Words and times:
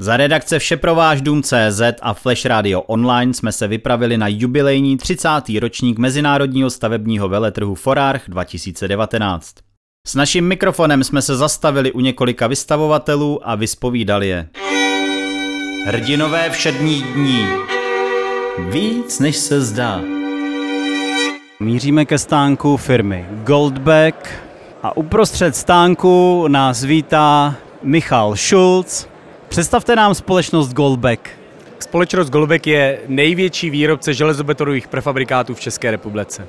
Za 0.00 0.16
redakce 0.16 0.58
Vše 0.58 0.76
pro 0.76 0.94
váš 0.94 1.20
dům 1.20 1.42
CZ 1.42 1.80
a 2.02 2.14
Flash 2.14 2.44
Radio 2.44 2.80
Online 2.80 3.34
jsme 3.34 3.52
se 3.52 3.68
vypravili 3.68 4.18
na 4.18 4.28
jubilejní 4.28 4.96
30. 4.96 5.28
ročník 5.60 5.98
Mezinárodního 5.98 6.70
stavebního 6.70 7.28
veletrhu 7.28 7.74
Forarch 7.74 8.22
2019. 8.28 9.54
S 10.06 10.14
naším 10.14 10.48
mikrofonem 10.48 11.04
jsme 11.04 11.22
se 11.22 11.36
zastavili 11.36 11.92
u 11.92 12.00
několika 12.00 12.46
vystavovatelů 12.46 13.48
a 13.48 13.54
vyspovídali 13.54 14.28
je. 14.28 14.48
Hrdinové 15.86 16.50
všední 16.50 17.02
dní. 17.02 17.46
Víc 18.58 19.18
než 19.18 19.36
se 19.36 19.60
zdá. 19.60 20.00
Míříme 21.60 22.04
ke 22.04 22.18
stánku 22.18 22.76
firmy 22.76 23.26
Goldback 23.30 24.28
a 24.82 24.96
uprostřed 24.96 25.56
stánku 25.56 26.44
nás 26.48 26.84
vítá 26.84 27.54
Michal 27.82 28.36
Schulz. 28.36 29.09
Představte 29.50 29.96
nám 29.96 30.14
společnost 30.14 30.72
Goldback. 30.72 31.28
Společnost 31.78 32.30
Goldback 32.30 32.66
je 32.66 32.98
největší 33.08 33.70
výrobce 33.70 34.14
železobetonových 34.14 34.88
prefabrikátů 34.88 35.54
v 35.54 35.60
České 35.60 35.90
republice. 35.90 36.46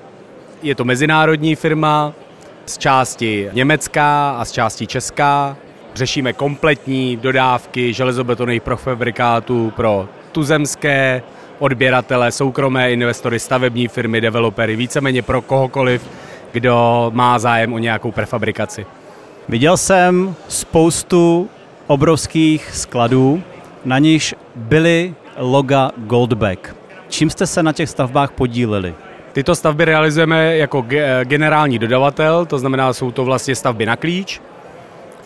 Je 0.63 0.75
to 0.75 0.83
mezinárodní 0.83 1.55
firma, 1.55 2.13
z 2.65 2.77
části 2.77 3.49
německá 3.53 4.31
a 4.31 4.45
z 4.45 4.51
části 4.51 4.87
česká. 4.87 5.57
Řešíme 5.95 6.33
kompletní 6.33 7.17
dodávky 7.17 7.93
železobetonových 7.93 8.61
prefabrikátů 8.61 9.73
pro 9.75 10.09
tuzemské 10.31 11.23
odběratele, 11.59 12.31
soukromé 12.31 12.93
investory, 12.93 13.39
stavební 13.39 13.87
firmy, 13.87 14.21
developery, 14.21 14.75
víceméně 14.75 15.21
pro 15.21 15.41
kohokoliv, 15.41 16.07
kdo 16.51 17.11
má 17.13 17.39
zájem 17.39 17.73
o 17.73 17.77
nějakou 17.77 18.11
prefabrikaci. 18.11 18.85
Viděl 19.49 19.77
jsem 19.77 20.35
spoustu 20.47 21.49
obrovských 21.91 22.69
skladů, 22.73 23.43
na 23.85 23.99
nichž 23.99 24.35
byly 24.55 25.15
loga 25.37 25.91
Goldback. 25.97 26.75
Čím 27.09 27.29
jste 27.29 27.47
se 27.47 27.63
na 27.63 27.73
těch 27.73 27.89
stavbách 27.89 28.31
podíleli? 28.31 28.95
Tyto 29.33 29.55
stavby 29.55 29.85
realizujeme 29.85 30.57
jako 30.57 30.85
generální 31.23 31.79
dodavatel, 31.79 32.45
to 32.45 32.59
znamená, 32.59 32.93
jsou 32.93 33.11
to 33.11 33.25
vlastně 33.25 33.55
stavby 33.55 33.85
na 33.85 33.95
klíč. 33.95 34.41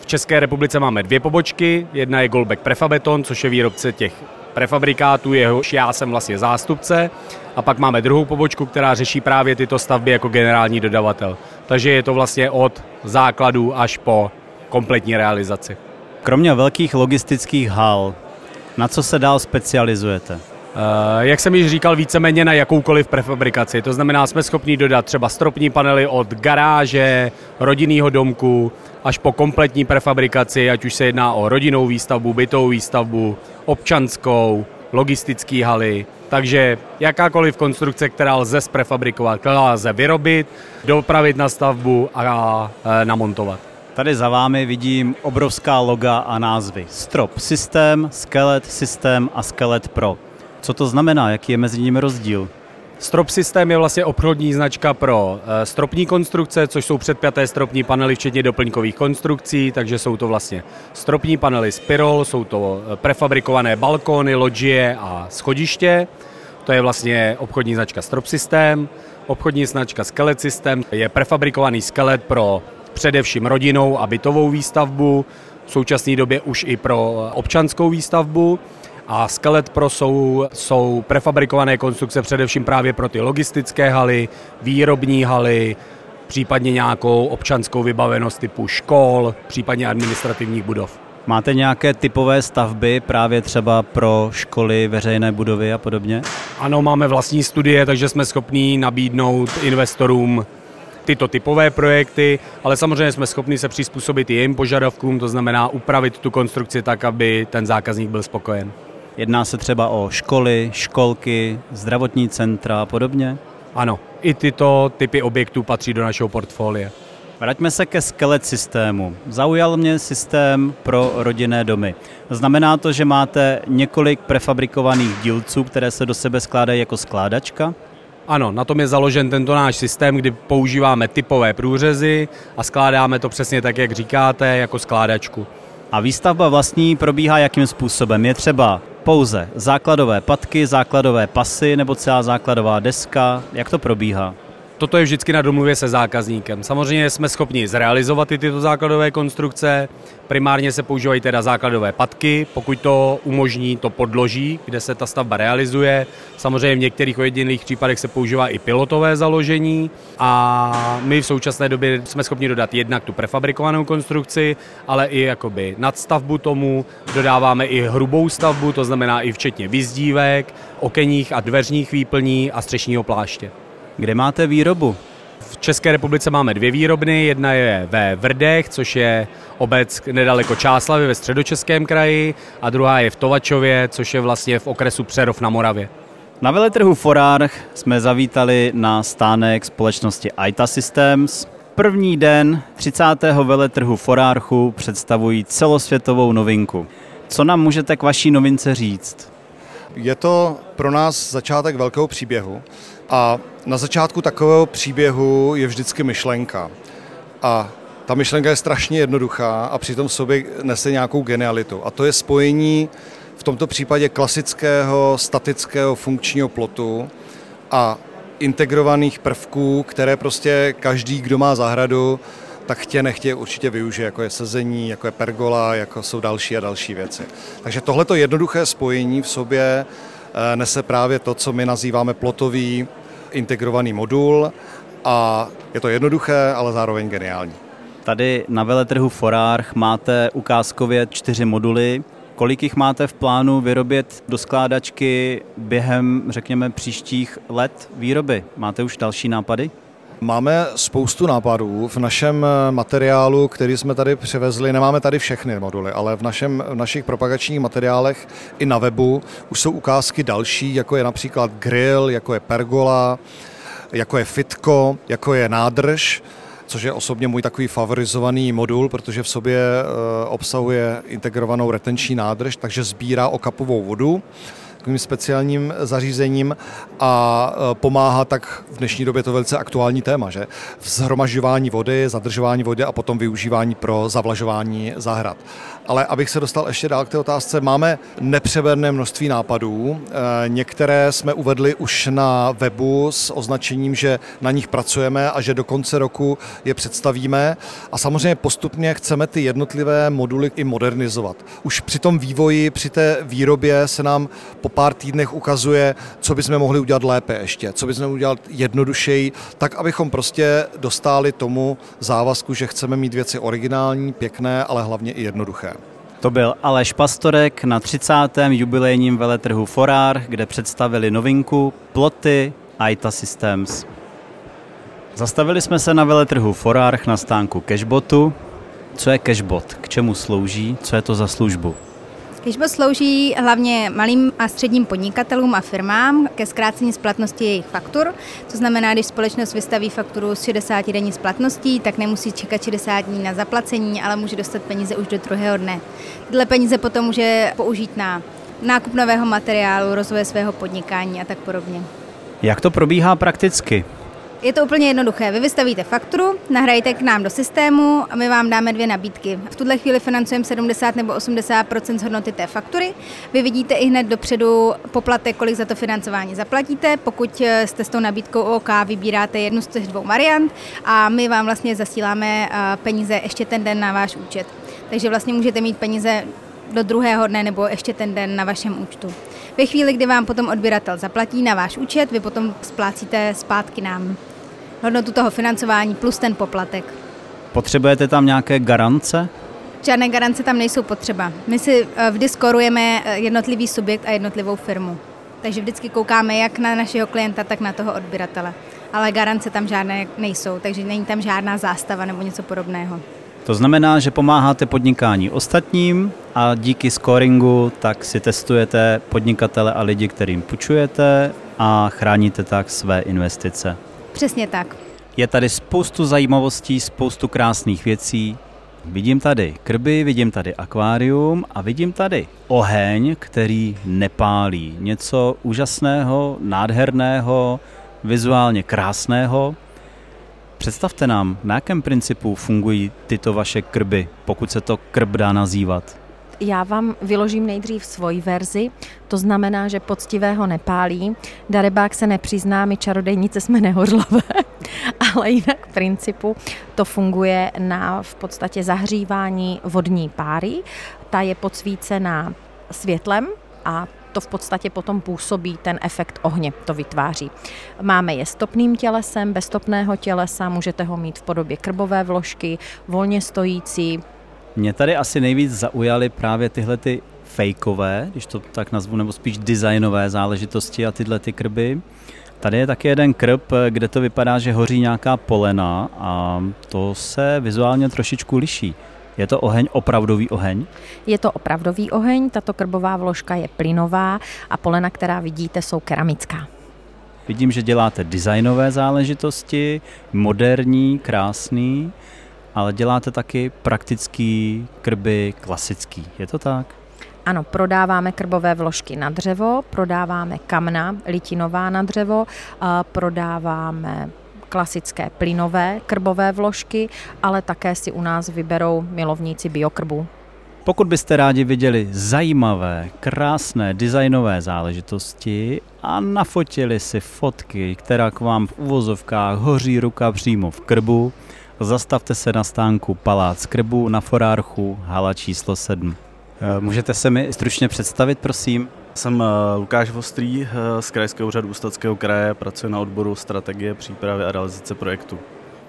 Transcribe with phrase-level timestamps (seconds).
[0.00, 4.12] V České republice máme dvě pobočky, jedna je Goldback Prefabeton, což je výrobce těch
[4.54, 7.10] prefabrikátů, jehož já jsem vlastně zástupce.
[7.56, 11.36] A pak máme druhou pobočku, která řeší právě tyto stavby jako generální dodavatel.
[11.66, 14.30] Takže je to vlastně od základů až po
[14.68, 15.76] kompletní realizaci.
[16.26, 18.14] Kromě velkých logistických hal,
[18.76, 20.34] na co se dál specializujete?
[20.34, 23.82] Eh, jak jsem již říkal, víceméně na jakoukoliv prefabrikaci.
[23.82, 28.72] To znamená, jsme schopni dodat třeba stropní panely od garáže, rodinného domku,
[29.04, 35.64] až po kompletní prefabrikaci, ať už se jedná o rodinnou výstavbu, bytovou výstavbu, občanskou, logistické
[35.64, 36.06] haly.
[36.28, 40.46] Takže jakákoliv konstrukce, která lze zprefabrikovat, která lze vyrobit,
[40.84, 43.75] dopravit na stavbu a eh, namontovat.
[43.96, 46.86] Tady za vámi vidím obrovská loga a názvy.
[46.88, 50.18] Strop systém, skelet systém a skelet pro.
[50.60, 51.30] Co to znamená?
[51.30, 52.48] Jaký je mezi nimi rozdíl?
[52.98, 58.14] Strop systém je vlastně obchodní značka pro eh, stropní konstrukce, což jsou předpjaté stropní panely,
[58.14, 64.34] včetně doplňkových konstrukcí, takže jsou to vlastně stropní panely Spirol, jsou to eh, prefabrikované balkóny,
[64.34, 66.08] loďie a schodiště.
[66.64, 68.88] To je vlastně obchodní značka Strop systém.
[69.26, 72.62] Obchodní značka Skelet systém je prefabrikovaný skelet pro
[72.96, 75.26] především rodinou a bytovou výstavbu,
[75.66, 78.58] v současné době už i pro občanskou výstavbu.
[79.08, 84.28] A Skelet Pro jsou, jsou prefabrikované konstrukce především právě pro ty logistické haly,
[84.62, 85.76] výrobní haly,
[86.26, 90.98] případně nějakou občanskou vybavenost typu škol, případně administrativních budov.
[91.26, 96.22] Máte nějaké typové stavby právě třeba pro školy, veřejné budovy a podobně?
[96.58, 100.46] Ano, máme vlastní studie, takže jsme schopní nabídnout investorům
[101.06, 106.18] tyto typové projekty, ale samozřejmě jsme schopni se přizpůsobit i jejím požadavkům, to znamená upravit
[106.18, 108.72] tu konstrukci tak, aby ten zákazník byl spokojen.
[109.16, 113.38] Jedná se třeba o školy, školky, zdravotní centra a podobně?
[113.74, 116.90] Ano, i tyto typy objektů patří do našeho portfolia.
[117.40, 119.16] Vraťme se ke skelet systému.
[119.28, 121.94] Zaujal mě systém pro rodinné domy.
[122.30, 127.74] Znamená to, že máte několik prefabrikovaných dílců, které se do sebe skládají jako skládačka?
[128.28, 133.28] Ano, na tom je založen tento náš systém, kdy používáme typové průřezy a skládáme to
[133.28, 135.46] přesně tak, jak říkáte, jako skládačku.
[135.92, 138.26] A výstavba vlastní probíhá jakým způsobem?
[138.26, 143.42] Je třeba pouze základové patky, základové pasy nebo celá základová deska?
[143.52, 144.34] Jak to probíhá?
[144.78, 146.62] Toto je vždycky na domluvě se zákazníkem.
[146.62, 149.88] Samozřejmě jsme schopni zrealizovat i tyto základové konstrukce.
[150.28, 155.36] Primárně se používají teda základové patky, pokud to umožní to podloží, kde se ta stavba
[155.36, 156.06] realizuje.
[156.36, 162.02] Samozřejmě v některých ojedinělých případech se používá i pilotové založení a my v současné době
[162.04, 164.56] jsme schopni dodat jednak tu prefabrikovanou konstrukci,
[164.88, 166.86] ale i jakoby nadstavbu tomu.
[167.14, 173.02] Dodáváme i hrubou stavbu, to znamená i včetně vyzdívek, okenních a dveřních výplní a střešního
[173.02, 173.50] pláště.
[173.98, 174.96] Kde máte výrobu?
[175.40, 181.06] V České republice máme dvě výrobny, jedna je ve Vrdech, což je obec nedaleko Čáslavy
[181.06, 185.50] ve středočeském kraji a druhá je v Tovačově, což je vlastně v okresu Přerov na
[185.50, 185.88] Moravě.
[186.40, 191.46] Na veletrhu Forarch jsme zavítali na stánek společnosti Aita Systems.
[191.74, 193.04] První den 30.
[193.42, 196.86] veletrhu Forarchu představují celosvětovou novinku.
[197.28, 199.32] Co nám můžete k vaší novince říct?
[199.94, 202.62] Je to pro nás začátek velkého příběhu.
[203.10, 206.70] A na začátku takového příběhu je vždycky myšlenka.
[207.42, 207.70] A
[208.06, 211.86] ta myšlenka je strašně jednoduchá a přitom v sobě nese nějakou genialitu.
[211.86, 212.88] A to je spojení
[213.36, 217.10] v tomto případě klasického statického funkčního plotu
[217.70, 217.98] a
[218.38, 222.20] integrovaných prvků, které prostě každý, kdo má zahradu,
[222.66, 226.60] tak chtě nechtě určitě využije, jako je sezení, jako je pergola, jako jsou další a
[226.60, 227.22] další věci.
[227.62, 229.86] Takže tohleto jednoduché spojení v sobě
[230.52, 232.88] eh, nese právě to, co my nazýváme plotový
[233.30, 234.52] integrovaný modul
[235.04, 237.52] a je to jednoduché, ale zároveň geniální.
[238.04, 242.04] Tady na veletrhu Forárch máte ukázkově čtyři moduly.
[242.34, 248.44] Kolik jich máte v plánu vyrobit do skládačky během, řekněme, příštích let výroby?
[248.56, 249.70] Máte už další nápady?
[250.20, 251.88] Máme spoustu nápadů.
[251.88, 256.74] V našem materiálu, který jsme tady přivezli, nemáme tady všechny moduly, ale v, našem, v
[256.74, 258.28] našich propagačních materiálech
[258.58, 263.18] i na webu už jsou ukázky další, jako je například grill, jako je pergola,
[263.92, 266.22] jako je fitko, jako je nádrž
[266.66, 272.56] což je osobně můj takový favorizovaný modul, protože v sobě eh, obsahuje integrovanou retenční nádrž,
[272.56, 274.22] takže sbírá okapovou vodu
[274.86, 276.56] takovým speciálním zařízením
[277.00, 280.46] a e, pomáhá tak v dnešní době to velice aktuální téma, že?
[280.82, 285.36] Zhromažďování vody, zadržování vody a potom využívání pro zavlažování zahrad.
[285.86, 290.00] Ale abych se dostal ještě dál k té otázce, máme nepřeberné množství nápadů.
[290.44, 295.54] E, některé jsme uvedli už na webu s označením, že na nich pracujeme a že
[295.54, 297.56] do konce roku je představíme.
[297.92, 301.36] A samozřejmě postupně chceme ty jednotlivé moduly i modernizovat.
[301.62, 304.28] Už při tom vývoji, při té výrobě se nám
[304.60, 309.74] po pár týdnech ukazuje, co bychom mohli udělat lépe ještě, co bychom udělat jednodušeji, tak
[309.74, 315.72] abychom prostě dostali tomu závazku, že chceme mít věci originální, pěkné, ale hlavně i jednoduché.
[316.20, 318.14] To byl Aleš Pastorek na 30.
[318.48, 323.84] jubilejním veletrhu Forár, kde představili novinku Ploty Aita Systems.
[325.14, 328.32] Zastavili jsme se na veletrhu Forárch na stánku Cashbotu.
[328.94, 329.74] Co je Cashbot?
[329.74, 330.76] K čemu slouží?
[330.82, 331.74] Co je to za službu?
[332.46, 338.14] Cashbot slouží hlavně malým a středním podnikatelům a firmám ke zkrácení splatnosti jejich faktur.
[338.50, 343.22] To znamená, když společnost vystaví fakturu s 60 denní splatností, tak nemusí čekat 60 dní
[343.22, 345.80] na zaplacení, ale může dostat peníze už do druhého dne.
[346.28, 348.22] Tyhle peníze potom může použít na
[348.62, 351.82] nákup nového materiálu, rozvoje svého podnikání a tak podobně.
[352.42, 353.84] Jak to probíhá prakticky?
[354.42, 355.32] Je to úplně jednoduché.
[355.32, 359.38] Vy vystavíte fakturu, nahrajte k nám do systému a my vám dáme dvě nabídky.
[359.50, 362.94] V tuhle chvíli financujeme 70 nebo 80% z hodnoty té faktury.
[363.32, 366.96] Vy vidíte i hned dopředu poplatek, kolik za to financování zaplatíte.
[366.96, 370.52] Pokud jste s tou nabídkou OK, vybíráte jednu z těch dvou variant
[370.84, 374.46] a my vám vlastně zasíláme eh, peníze ještě ten den na váš účet.
[374.90, 376.24] Takže vlastně můžete mít peníze
[376.72, 379.14] do druhého dne nebo ještě ten den na vašem účtu.
[379.58, 384.16] Ve chvíli, kdy vám potom odběratel zaplatí na váš účet, vy potom splácíte zpátky nám
[384.82, 386.84] hodnotu toho financování plus ten poplatek.
[387.52, 389.28] Potřebujete tam nějaké garance?
[389.82, 391.32] Žádné garance tam nejsou potřeba.
[391.46, 394.98] My si eh, vždy skorujeme eh, jednotlivý subjekt a jednotlivou firmu.
[395.42, 398.54] Takže vždycky koukáme jak na našeho klienta, tak na toho odběratele.
[398.92, 403.00] Ale garance tam žádné nejsou, takže není tam žádná zástava nebo něco podobného.
[403.46, 410.08] To znamená, že pomáháte podnikání ostatním a díky scoringu tak si testujete podnikatele a lidi,
[410.08, 413.76] kterým půjčujete a chráníte tak své investice.
[414.12, 414.76] Přesně tak.
[415.16, 418.36] Je tady spoustu zajímavostí, spoustu krásných věcí.
[418.84, 424.76] Vidím tady krby, vidím tady akvárium a vidím tady oheň, který nepálí.
[424.78, 427.60] Něco úžasného, nádherného,
[428.04, 429.54] vizuálně krásného.
[430.58, 435.96] Představte nám, na jakém principu fungují tyto vaše krby, pokud se to krb dá nazývat.
[436.40, 438.70] Já vám vyložím nejdřív svoji verzi,
[439.08, 441.16] to znamená, že poctivého nepálí.
[441.50, 444.22] Darebák se nepřizná, my čarodejnice jsme nehořlavé,
[445.14, 446.36] ale jinak v principu
[446.74, 450.62] to funguje na v podstatě zahřívání vodní páry.
[451.10, 452.34] Ta je podsvícená
[452.70, 453.28] světlem
[453.64, 453.86] a
[454.16, 457.30] to v podstatě potom působí ten efekt ohně, to vytváří.
[457.82, 462.58] Máme je stopným tělesem, bez stopného tělesa, můžete ho mít v podobě krbové vložky,
[462.88, 464.00] volně stojící.
[464.56, 469.38] Mě tady asi nejvíc zaujaly právě tyhle ty fejkové, když to tak nazvu, nebo spíš
[469.38, 471.80] designové záležitosti a tyhle ty krby.
[472.40, 477.40] Tady je taky jeden krb, kde to vypadá, že hoří nějaká polena a to se
[477.40, 478.74] vizuálně trošičku liší.
[479.16, 480.66] Je to oheň, opravdový oheň?
[481.06, 484.20] Je to opravdový oheň, tato krbová vložka je plynová
[484.50, 486.46] a polena, která vidíte, jsou keramická.
[487.28, 489.80] Vidím, že děláte designové záležitosti,
[490.12, 491.92] moderní, krásný,
[492.54, 496.06] ale děláte taky praktický krby klasický.
[496.18, 496.66] Je to tak?
[497.26, 502.26] Ano, prodáváme krbové vložky na dřevo, prodáváme kamna litinová na dřevo,
[502.92, 504.10] prodáváme
[504.48, 506.88] klasické plynové krbové vložky,
[507.22, 510.06] ale také si u nás vyberou milovníci biokrbu.
[510.64, 518.46] Pokud byste rádi viděli zajímavé, krásné designové záležitosti a nafotili si fotky, která k vám
[518.46, 521.12] v uvozovkách hoří ruka přímo v krbu
[521.60, 525.96] zastavte se na stánku Palác Krbu na Forárchu, hala číslo 7.
[526.40, 528.68] Eh, můžete se mi stručně představit, prosím?
[528.96, 534.24] Jsem eh, Lukáš Vostrý eh, z Krajského úřadu Ústeckého kraje, pracuji na odboru strategie, přípravy
[534.24, 535.18] a realizace projektu.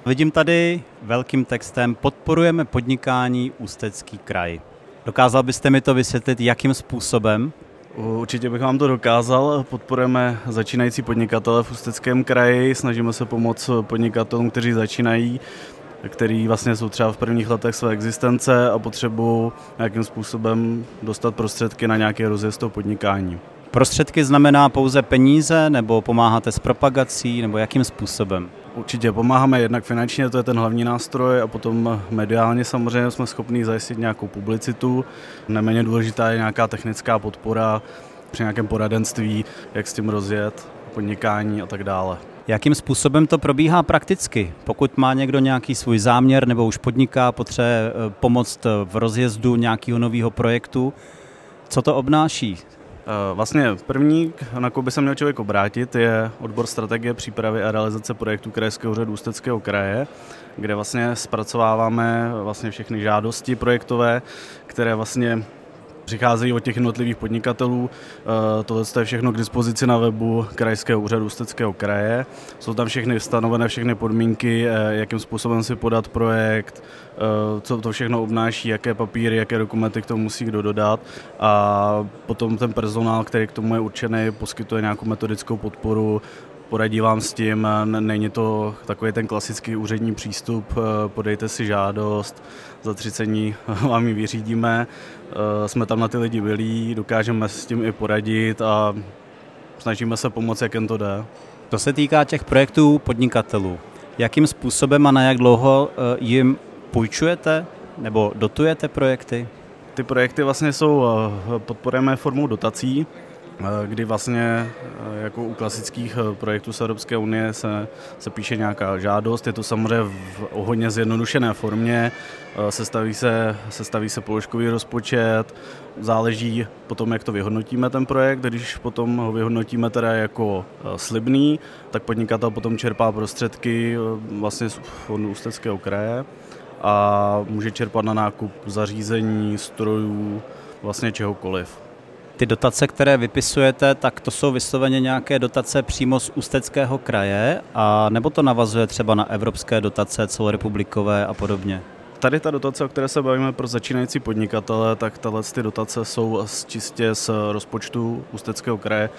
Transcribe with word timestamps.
Vidím 0.05 0.31
tady 0.31 0.83
velkým 1.01 1.45
textem 1.45 1.95
Podporujeme 1.95 2.65
podnikání 2.65 3.51
Ústecký 3.59 4.17
kraj. 4.17 4.61
Dokázal 5.05 5.43
byste 5.43 5.69
mi 5.69 5.81
to 5.81 5.93
vysvětlit, 5.93 6.39
jakým 6.39 6.73
způsobem? 6.73 7.51
Určitě 7.95 8.49
bych 8.49 8.61
vám 8.61 8.77
to 8.77 8.87
dokázal. 8.87 9.65
Podporujeme 9.69 10.39
začínající 10.45 11.01
podnikatele 11.01 11.63
v 11.63 11.71
Ústeckém 11.71 12.23
kraji, 12.23 12.75
snažíme 12.75 13.13
se 13.13 13.25
pomoct 13.25 13.69
podnikatelům, 13.81 14.49
kteří 14.49 14.71
začínají, 14.71 15.39
který 16.09 16.47
vlastně 16.47 16.75
jsou 16.75 16.89
třeba 16.89 17.11
v 17.11 17.17
prvních 17.17 17.49
letech 17.49 17.75
své 17.75 17.91
existence 17.91 18.71
a 18.71 18.79
potřebují 18.79 19.51
nějakým 19.77 20.03
způsobem 20.03 20.85
dostat 21.03 21.35
prostředky 21.35 21.87
na 21.87 21.97
nějaké 21.97 22.29
rozjezd 22.29 22.59
toho 22.59 22.69
podnikání. 22.69 23.39
Prostředky 23.71 24.25
znamená 24.25 24.69
pouze 24.69 25.01
peníze, 25.01 25.69
nebo 25.69 26.01
pomáháte 26.01 26.51
s 26.51 26.59
propagací, 26.59 27.41
nebo 27.41 27.57
jakým 27.57 27.83
způsobem? 27.83 28.49
Určitě 28.75 29.11
pomáháme 29.11 29.59
jednak 29.59 29.83
finančně, 29.83 30.29
to 30.29 30.37
je 30.37 30.43
ten 30.43 30.57
hlavní 30.57 30.83
nástroj, 30.83 31.41
a 31.41 31.47
potom 31.47 32.01
mediálně 32.11 32.63
samozřejmě 32.63 33.11
jsme 33.11 33.27
schopni 33.27 33.65
zajistit 33.65 33.97
nějakou 33.97 34.27
publicitu. 34.27 35.05
Neméně 35.47 35.83
důležitá 35.83 36.31
je 36.31 36.37
nějaká 36.37 36.67
technická 36.67 37.19
podpora 37.19 37.81
při 38.31 38.43
nějakém 38.43 38.67
poradenství, 38.67 39.45
jak 39.73 39.87
s 39.87 39.93
tím 39.93 40.09
rozjet, 40.09 40.67
podnikání 40.93 41.61
a 41.61 41.65
tak 41.65 41.83
dále. 41.83 42.17
Jakým 42.47 42.75
způsobem 42.75 43.27
to 43.27 43.37
probíhá 43.37 43.83
prakticky? 43.83 44.53
Pokud 44.63 44.97
má 44.97 45.13
někdo 45.13 45.39
nějaký 45.39 45.75
svůj 45.75 45.99
záměr 45.99 46.47
nebo 46.47 46.65
už 46.65 46.77
podniká, 46.77 47.31
potřebuje 47.31 47.89
eh, 47.89 48.09
pomoct 48.19 48.59
v 48.83 48.95
rozjezdu 48.95 49.55
nějakého 49.55 49.99
nového 49.99 50.31
projektu, 50.31 50.93
co 51.69 51.81
to 51.81 51.95
obnáší? 51.95 52.57
Eh, 52.57 53.33
vlastně 53.33 53.75
první, 53.85 54.33
na 54.59 54.69
koho 54.69 54.81
by 54.81 54.91
se 54.91 55.01
měl 55.01 55.15
člověk 55.15 55.39
obrátit, 55.39 55.95
je 55.95 56.31
odbor 56.39 56.67
strategie 56.67 57.13
přípravy 57.13 57.63
a 57.63 57.71
realizace 57.71 58.13
projektu 58.13 58.51
Krajského 58.51 58.91
úřadu 58.91 59.13
Ústeckého 59.13 59.59
kraje, 59.59 60.07
kde 60.57 60.75
vlastně 60.75 61.15
zpracováváme 61.15 62.31
vlastně 62.43 62.71
všechny 62.71 63.01
žádosti 63.01 63.55
projektové, 63.55 64.21
které 64.67 64.95
vlastně 64.95 65.43
přicházejí 66.07 66.53
od 66.53 66.59
těch 66.59 66.75
jednotlivých 66.75 67.17
podnikatelů. 67.17 67.89
Eh, 67.89 68.63
tohle 68.63 68.83
je 68.99 69.05
všechno 69.05 69.31
k 69.31 69.37
dispozici 69.37 69.87
na 69.87 69.97
webu 69.97 70.45
Krajského 70.55 71.01
úřadu 71.01 71.25
Ústeckého 71.25 71.73
kraje. 71.73 72.25
Jsou 72.59 72.73
tam 72.73 72.87
všechny 72.87 73.19
stanovené 73.19 73.67
všechny 73.67 73.95
podmínky, 73.95 74.67
eh, 74.67 74.95
jakým 74.95 75.19
způsobem 75.19 75.63
si 75.63 75.75
podat 75.75 76.07
projekt, 76.07 76.83
eh, 76.83 77.61
co 77.61 77.77
to 77.77 77.91
všechno 77.91 78.23
obnáší, 78.23 78.69
jaké 78.69 78.93
papíry, 78.93 79.35
jaké 79.35 79.57
dokumenty 79.57 80.01
k 80.01 80.05
tomu 80.05 80.23
musí 80.23 80.45
kdo 80.45 80.61
dodat 80.61 80.99
a 81.39 82.07
potom 82.25 82.57
ten 82.57 82.73
personál, 82.73 83.23
který 83.23 83.47
k 83.47 83.51
tomu 83.51 83.73
je 83.73 83.79
určený, 83.79 84.31
poskytuje 84.31 84.81
nějakou 84.81 85.05
metodickou 85.05 85.57
podporu, 85.57 86.21
poradí 86.69 86.99
vám 86.99 87.21
s 87.21 87.33
tím, 87.33 87.67
není 87.85 88.29
to 88.29 88.75
takový 88.85 89.11
ten 89.11 89.27
klasický 89.27 89.75
úřední 89.75 90.15
přístup, 90.15 90.65
podejte 91.07 91.49
si 91.49 91.65
žádost, 91.65 92.43
za 92.83 92.93
30 92.93 93.25
dní 93.25 93.55
vám 93.67 94.07
ji 94.07 94.13
vyřídíme, 94.13 94.87
jsme 95.65 95.85
tam 95.85 95.99
na 95.99 96.07
ty 96.07 96.17
lidi 96.17 96.41
byli, 96.41 96.95
dokážeme 96.95 97.49
s 97.49 97.65
tím 97.65 97.85
i 97.85 97.91
poradit 97.91 98.61
a 98.61 98.95
snažíme 99.79 100.17
se 100.17 100.29
pomoct, 100.29 100.61
jak 100.61 100.73
jen 100.73 100.87
to 100.87 100.97
jde. 100.97 101.25
To 101.69 101.79
se 101.79 101.93
týká 101.93 102.23
těch 102.23 102.43
projektů 102.43 102.99
podnikatelů. 102.99 103.79
Jakým 104.17 104.47
způsobem 104.47 105.07
a 105.07 105.11
na 105.11 105.21
jak 105.21 105.37
dlouho 105.37 105.89
jim 106.19 106.57
půjčujete 106.91 107.65
nebo 107.97 108.31
dotujete 108.35 108.87
projekty? 108.87 109.47
Ty 109.93 110.03
projekty 110.03 110.43
vlastně 110.43 110.73
jsou, 110.73 111.03
podporujeme 111.57 112.15
formou 112.15 112.47
dotací, 112.47 113.07
kdy 113.85 114.05
vlastně 114.05 114.41
eh, 114.41 115.23
jako 115.23 115.43
u 115.43 115.53
klasických 115.53 116.17
eh, 116.17 116.35
projektů 116.35 116.73
z 116.73 116.81
Evropské 116.81 117.17
unie 117.17 117.53
se, 117.53 117.87
se 118.19 118.29
píše 118.29 118.57
nějaká 118.57 118.97
žádost, 118.97 119.47
je 119.47 119.53
to 119.53 119.63
samozřejmě 119.63 120.03
v 120.03 120.49
hodně 120.51 120.91
zjednodušené 120.91 121.53
formě, 121.53 122.11
sestaví 122.69 123.13
se, 123.13 123.57
sestaví 123.69 124.09
se 124.09 124.21
položkový 124.21 124.69
rozpočet, 124.69 125.55
záleží 125.99 126.67
potom, 126.87 127.13
jak 127.13 127.23
to 127.23 127.31
vyhodnotíme 127.31 127.89
ten 127.89 128.05
projekt, 128.05 128.39
když 128.39 128.77
potom 128.77 129.17
ho 129.17 129.31
vyhodnotíme 129.31 129.89
teda 129.89 130.13
jako 130.13 130.65
slibný, 130.95 131.59
tak 131.91 132.03
podnikatel 132.03 132.51
potom 132.51 132.77
čerpá 132.77 133.11
prostředky 133.11 133.97
vlastně 134.31 134.69
z 134.69 134.73
fondu 135.05 135.29
Ústeckého 135.29 135.77
kraje 135.77 136.25
a 136.81 137.45
může 137.49 137.71
čerpat 137.71 138.05
na 138.05 138.13
nákup 138.13 138.51
zařízení, 138.65 139.57
strojů, 139.57 140.41
vlastně 140.81 141.11
čehokoliv. 141.11 141.86
Ty 142.37 142.45
dotace, 142.45 142.87
které 142.87 143.17
vypisujete, 143.17 143.95
tak 143.95 144.19
to 144.19 144.31
jsou 144.31 144.51
vysloveně 144.51 144.99
nějaké 144.99 145.39
dotace 145.39 145.83
přímo 145.83 146.19
z 146.19 146.31
Ústeckého 146.35 146.97
kraje, 146.97 147.61
a 147.73 148.09
nebo 148.09 148.29
to 148.29 148.43
navazuje 148.43 148.87
třeba 148.87 149.15
na 149.15 149.31
evropské 149.31 149.81
dotace 149.81 150.27
celorepublikové 150.27 151.25
a 151.25 151.33
podobně? 151.33 151.81
Tady 152.19 152.39
ta 152.39 152.51
dotace, 152.51 152.85
o 152.85 152.87
které 152.87 153.07
se 153.07 153.21
bavíme 153.21 153.51
pro 153.51 153.67
začínající 153.67 154.19
podnikatele, 154.19 154.95
tak 154.95 155.17
tahle 155.17 155.43
ty 155.43 155.63
dotace 155.63 156.05
jsou 156.05 156.45
čistě 156.67 157.15
z 157.15 157.29
rozpočtu 157.51 158.25
Ústeckého 158.31 158.77
kraje, 158.77 159.09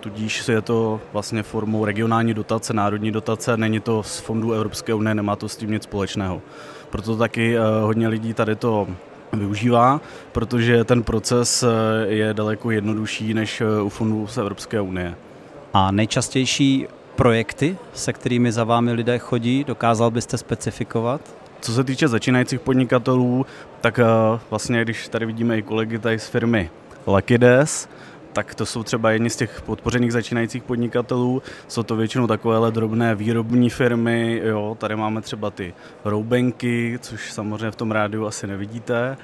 tudíž 0.00 0.48
je 0.48 0.62
to 0.62 1.00
vlastně 1.12 1.42
formou 1.42 1.84
regionální 1.84 2.34
dotace, 2.34 2.72
národní 2.72 3.10
dotace, 3.10 3.56
není 3.56 3.80
to 3.80 4.02
z 4.02 4.18
fondů 4.18 4.52
Evropské 4.52 4.94
unie, 4.94 5.14
nemá 5.14 5.36
to 5.36 5.48
s 5.48 5.56
tím 5.56 5.70
nic 5.70 5.82
společného. 5.82 6.42
Proto 6.90 7.16
taky 7.16 7.56
eh, 7.56 7.60
hodně 7.82 8.08
lidí 8.08 8.34
tady 8.34 8.56
to 8.56 8.86
využívá, 9.32 10.00
protože 10.32 10.84
ten 10.84 11.02
proces 11.02 11.62
eh, 11.62 11.66
je 12.06 12.34
daleko 12.34 12.70
jednodušší 12.70 13.34
než 13.34 13.60
eh, 13.60 13.82
u 13.82 13.88
fondů 13.88 14.26
z 14.26 14.38
Evropské 14.38 14.80
unie. 14.80 15.14
A 15.74 15.90
nejčastější 15.90 16.86
projekty, 17.16 17.76
se 17.94 18.12
kterými 18.12 18.52
za 18.52 18.64
vámi 18.64 18.92
lidé 18.92 19.18
chodí, 19.18 19.64
dokázal 19.64 20.10
byste 20.10 20.38
specifikovat? 20.38 21.20
Co 21.60 21.72
se 21.72 21.84
týče 21.84 22.08
začínajících 22.08 22.60
podnikatelů, 22.60 23.46
tak 23.80 23.98
eh, 23.98 24.04
vlastně, 24.50 24.82
když 24.84 25.08
tady 25.08 25.26
vidíme 25.26 25.58
i 25.58 25.62
kolegy 25.62 25.98
tady 25.98 26.18
z 26.18 26.26
firmy 26.26 26.70
Luckydes, 27.06 27.88
tak 28.32 28.54
to 28.54 28.66
jsou 28.66 28.82
třeba 28.82 29.10
jedni 29.10 29.30
z 29.30 29.36
těch 29.36 29.62
podpořených 29.62 30.12
začínajících 30.12 30.62
podnikatelů. 30.62 31.42
Jsou 31.68 31.82
to 31.82 31.96
většinou 31.96 32.26
takovéhle 32.26 32.72
drobné 32.72 33.14
výrobní 33.14 33.70
firmy. 33.70 34.40
Jo, 34.44 34.76
tady 34.80 34.96
máme 34.96 35.20
třeba 35.20 35.50
ty 35.50 35.74
roubenky, 36.04 36.98
což 37.02 37.32
samozřejmě 37.32 37.70
v 37.70 37.76
tom 37.76 37.90
rádiu 37.90 38.26
asi 38.26 38.46
nevidíte. 38.46 39.16